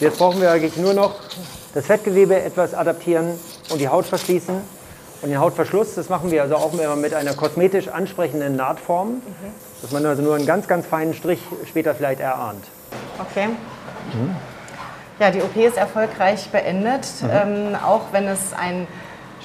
Jetzt 0.00 0.18
brauchen 0.18 0.40
wir 0.40 0.50
eigentlich 0.50 0.76
nur 0.76 0.94
noch 0.94 1.14
das 1.74 1.86
Fettgewebe 1.86 2.40
etwas 2.40 2.74
adaptieren 2.74 3.38
und 3.70 3.80
die 3.80 3.88
Haut 3.88 4.06
verschließen. 4.06 4.60
Und 5.22 5.30
den 5.30 5.38
Hautverschluss, 5.38 5.94
das 5.94 6.08
machen 6.08 6.30
wir 6.30 6.42
also 6.42 6.56
auch 6.56 6.74
immer 6.74 6.96
mit 6.96 7.14
einer 7.14 7.34
kosmetisch 7.34 7.88
ansprechenden 7.88 8.56
Nahtform, 8.56 9.08
mhm. 9.08 9.22
dass 9.82 9.90
man 9.90 10.04
also 10.04 10.22
nur 10.22 10.34
einen 10.34 10.46
ganz, 10.46 10.68
ganz 10.68 10.86
feinen 10.86 11.14
Strich 11.14 11.40
später 11.66 11.94
vielleicht 11.94 12.20
erahnt. 12.20 12.64
Okay. 13.18 13.48
Mhm. 13.48 14.36
Ja, 15.18 15.30
die 15.30 15.40
OP 15.40 15.56
ist 15.56 15.78
erfolgreich 15.78 16.50
beendet, 16.50 17.06
mhm. 17.22 17.30
ähm, 17.32 17.76
auch 17.82 18.12
wenn 18.12 18.28
es 18.28 18.52
ein 18.52 18.86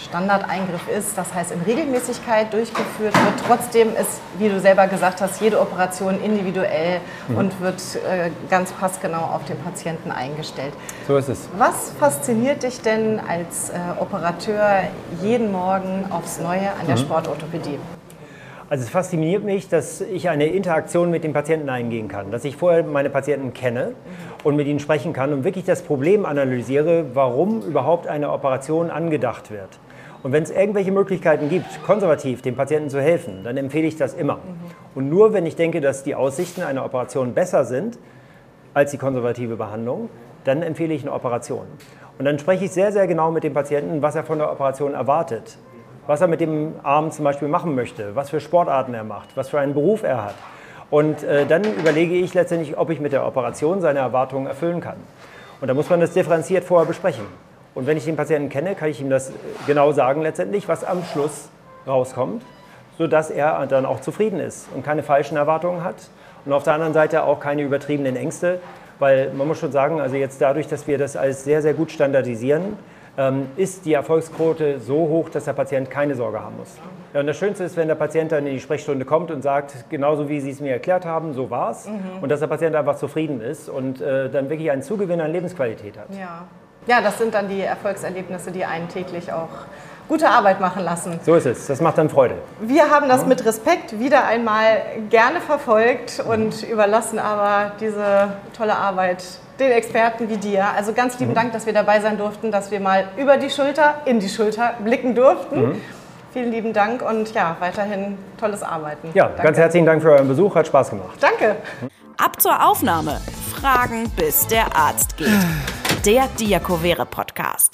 Standardeingriff 0.05 0.87
ist, 0.87 1.17
das 1.17 1.33
heißt 1.33 1.51
in 1.51 1.61
Regelmäßigkeit 1.61 2.51
durchgeführt 2.53 3.13
wird. 3.13 3.33
Trotzdem 3.47 3.89
ist, 3.89 4.21
wie 4.37 4.49
du 4.49 4.59
selber 4.59 4.87
gesagt 4.87 5.21
hast, 5.21 5.41
jede 5.41 5.59
Operation 5.59 6.21
individuell 6.21 6.99
mhm. 7.27 7.37
und 7.37 7.61
wird 7.61 7.81
äh, 7.95 8.31
ganz 8.49 8.71
passgenau 8.71 9.21
auf 9.21 9.45
den 9.45 9.57
Patienten 9.59 10.11
eingestellt. 10.11 10.73
So 11.07 11.17
ist 11.17 11.29
es. 11.29 11.49
Was 11.57 11.91
fasziniert 11.99 12.63
dich 12.63 12.81
denn 12.81 13.19
als 13.19 13.69
äh, 13.69 13.73
Operateur 13.99 14.83
jeden 15.21 15.51
Morgen 15.51 16.05
aufs 16.09 16.39
Neue 16.39 16.69
an 16.79 16.87
der 16.87 16.95
mhm. 16.95 17.01
Sportorthopädie? 17.01 17.79
Also 18.71 18.85
es 18.85 18.89
fasziniert 18.89 19.43
mich, 19.43 19.67
dass 19.67 19.99
ich 19.99 20.29
eine 20.29 20.45
Interaktion 20.45 21.11
mit 21.11 21.25
dem 21.25 21.33
Patienten 21.33 21.67
eingehen 21.67 22.07
kann, 22.07 22.31
dass 22.31 22.45
ich 22.45 22.55
vorher 22.55 22.83
meine 22.83 23.09
Patienten 23.09 23.51
kenne 23.53 23.95
und 24.45 24.55
mit 24.55 24.65
ihnen 24.65 24.79
sprechen 24.79 25.11
kann 25.11 25.33
und 25.33 25.43
wirklich 25.43 25.65
das 25.65 25.81
Problem 25.81 26.25
analysiere, 26.25 27.07
warum 27.13 27.63
überhaupt 27.63 28.07
eine 28.07 28.31
Operation 28.31 28.89
angedacht 28.89 29.51
wird. 29.51 29.67
Und 30.23 30.31
wenn 30.31 30.43
es 30.43 30.51
irgendwelche 30.51 30.91
Möglichkeiten 30.91 31.49
gibt, 31.49 31.83
konservativ 31.83 32.41
dem 32.41 32.55
Patienten 32.55 32.89
zu 32.89 33.01
helfen, 33.01 33.43
dann 33.43 33.57
empfehle 33.57 33.87
ich 33.87 33.95
das 33.95 34.13
immer. 34.13 34.39
Und 34.93 35.09
nur 35.09 35.33
wenn 35.33 35.45
ich 35.45 35.55
denke, 35.55 35.81
dass 35.81 36.03
die 36.03 36.15
Aussichten 36.15 36.61
einer 36.61 36.85
Operation 36.85 37.33
besser 37.33 37.65
sind 37.65 37.97
als 38.73 38.91
die 38.91 38.97
konservative 38.97 39.55
Behandlung, 39.55 40.09
dann 40.43 40.61
empfehle 40.61 40.93
ich 40.93 41.01
eine 41.01 41.13
Operation. 41.13 41.65
Und 42.19 42.25
dann 42.25 42.37
spreche 42.39 42.65
ich 42.65 42.71
sehr, 42.71 42.91
sehr 42.91 43.07
genau 43.07 43.31
mit 43.31 43.43
dem 43.43 43.53
Patienten, 43.53 44.01
was 44.01 44.15
er 44.15 44.23
von 44.23 44.37
der 44.37 44.51
Operation 44.51 44.93
erwartet 44.93 45.57
was 46.07 46.21
er 46.21 46.27
mit 46.27 46.41
dem 46.41 46.75
Arm 46.83 47.11
zum 47.11 47.23
Beispiel 47.23 47.47
machen 47.47 47.75
möchte, 47.75 48.15
was 48.15 48.29
für 48.29 48.39
Sportarten 48.39 48.93
er 48.93 49.03
macht, 49.03 49.37
was 49.37 49.49
für 49.49 49.59
einen 49.59 49.73
Beruf 49.73 50.03
er 50.03 50.25
hat. 50.25 50.35
Und 50.89 51.23
äh, 51.23 51.45
dann 51.45 51.63
überlege 51.63 52.15
ich 52.15 52.33
letztendlich, 52.33 52.77
ob 52.77 52.89
ich 52.89 52.99
mit 52.99 53.13
der 53.13 53.25
Operation 53.25 53.81
seine 53.81 53.99
Erwartungen 53.99 54.47
erfüllen 54.47 54.81
kann. 54.81 54.97
Und 55.61 55.67
da 55.67 55.73
muss 55.73 55.89
man 55.89 55.99
das 55.99 56.11
differenziert 56.11 56.65
vorher 56.65 56.85
besprechen. 56.85 57.23
Und 57.73 57.87
wenn 57.87 57.97
ich 57.97 58.05
den 58.05 58.15
Patienten 58.15 58.49
kenne, 58.49 58.75
kann 58.75 58.89
ich 58.89 58.99
ihm 58.99 59.09
das 59.09 59.31
genau 59.65 59.91
sagen 59.91 60.21
letztendlich, 60.21 60.67
was 60.67 60.83
am 60.83 61.03
Schluss 61.03 61.49
rauskommt, 61.87 62.43
sodass 62.97 63.29
er 63.29 63.65
dann 63.67 63.85
auch 63.85 64.01
zufrieden 64.01 64.39
ist 64.39 64.67
und 64.75 64.83
keine 64.83 65.03
falschen 65.03 65.37
Erwartungen 65.37 65.83
hat. 65.83 65.95
Und 66.45 66.53
auf 66.53 66.63
der 66.63 66.73
anderen 66.73 66.93
Seite 66.93 67.23
auch 67.23 67.39
keine 67.39 67.61
übertriebenen 67.61 68.15
Ängste, 68.15 68.59
weil 68.99 69.31
man 69.33 69.47
muss 69.47 69.59
schon 69.59 69.71
sagen, 69.71 70.01
also 70.01 70.15
jetzt 70.15 70.41
dadurch, 70.41 70.67
dass 70.67 70.87
wir 70.87 70.97
das 70.97 71.15
alles 71.15 71.43
sehr, 71.43 71.61
sehr 71.61 71.73
gut 71.73 71.91
standardisieren, 71.91 72.77
ähm, 73.17 73.47
ist 73.57 73.85
die 73.85 73.93
Erfolgsquote 73.93 74.79
so 74.79 74.95
hoch, 74.95 75.29
dass 75.29 75.45
der 75.45 75.53
Patient 75.53 75.89
keine 75.89 76.15
Sorge 76.15 76.41
haben 76.41 76.57
muss. 76.57 76.77
Ja, 77.13 77.19
und 77.19 77.27
das 77.27 77.37
Schönste 77.37 77.63
ist, 77.63 77.75
wenn 77.75 77.87
der 77.87 77.95
Patient 77.95 78.31
dann 78.31 78.47
in 78.47 78.53
die 78.53 78.59
Sprechstunde 78.59 79.03
kommt 79.05 79.31
und 79.31 79.41
sagt, 79.41 79.89
genauso 79.89 80.29
wie 80.29 80.39
Sie 80.39 80.51
es 80.51 80.61
mir 80.61 80.71
erklärt 80.71 81.05
haben, 81.05 81.33
so 81.33 81.49
war 81.49 81.71
es. 81.71 81.87
Mhm. 81.87 82.21
Und 82.21 82.29
dass 82.29 82.39
der 82.39 82.47
Patient 82.47 82.75
einfach 82.75 82.95
zufrieden 82.95 83.41
ist 83.41 83.69
und 83.69 84.01
äh, 84.01 84.29
dann 84.29 84.49
wirklich 84.49 84.71
einen 84.71 84.81
Zugewinn 84.81 85.19
an 85.19 85.31
Lebensqualität 85.31 85.97
hat. 85.97 86.07
Ja. 86.17 86.45
Ja, 86.87 87.01
das 87.01 87.17
sind 87.17 87.33
dann 87.33 87.47
die 87.49 87.61
Erfolgserlebnisse, 87.61 88.51
die 88.51 88.65
einen 88.65 88.89
täglich 88.89 89.31
auch 89.31 89.49
gute 90.07 90.29
Arbeit 90.29 90.59
machen 90.59 90.83
lassen. 90.83 91.19
So 91.25 91.35
ist 91.35 91.45
es, 91.45 91.67
das 91.67 91.79
macht 91.79 91.97
dann 91.97 92.09
Freude. 92.09 92.35
Wir 92.59 92.89
haben 92.89 93.07
das 93.07 93.25
mit 93.25 93.45
Respekt 93.45 93.97
wieder 93.97 94.25
einmal 94.25 94.81
gerne 95.09 95.39
verfolgt 95.39 96.21
und 96.27 96.63
überlassen 96.63 97.17
aber 97.17 97.71
diese 97.79 98.33
tolle 98.57 98.75
Arbeit 98.75 99.23
den 99.57 99.71
Experten 99.71 100.27
wie 100.27 100.37
dir. 100.37 100.65
Also 100.75 100.91
ganz 100.91 101.17
lieben 101.19 101.31
mhm. 101.31 101.35
Dank, 101.35 101.53
dass 101.53 101.65
wir 101.65 101.73
dabei 101.73 102.01
sein 102.01 102.17
durften, 102.17 102.51
dass 102.51 102.71
wir 102.71 102.79
mal 102.79 103.05
über 103.17 103.37
die 103.37 103.49
Schulter, 103.49 103.95
in 104.05 104.19
die 104.19 104.27
Schulter 104.27 104.73
blicken 104.83 105.15
durften. 105.15 105.61
Mhm. 105.61 105.81
Vielen 106.33 106.51
lieben 106.51 106.73
Dank 106.73 107.01
und 107.01 107.33
ja, 107.33 107.55
weiterhin 107.59 108.17
tolles 108.39 108.63
Arbeiten. 108.63 109.09
Ja, 109.13 109.27
Danke. 109.27 109.43
ganz 109.43 109.57
herzlichen 109.57 109.85
Dank 109.85 110.01
für 110.01 110.11
euren 110.11 110.27
Besuch, 110.27 110.55
hat 110.55 110.67
Spaß 110.67 110.89
gemacht. 110.89 111.17
Danke. 111.19 111.57
Ab 112.17 112.41
zur 112.41 112.65
Aufnahme. 112.65 113.19
Fragen, 113.53 114.09
bis 114.15 114.47
der 114.47 114.75
Arzt 114.75 115.15
geht. 115.17 115.27
Der 116.05 116.27
Diakovere 116.39 117.05
Podcast. 117.05 117.61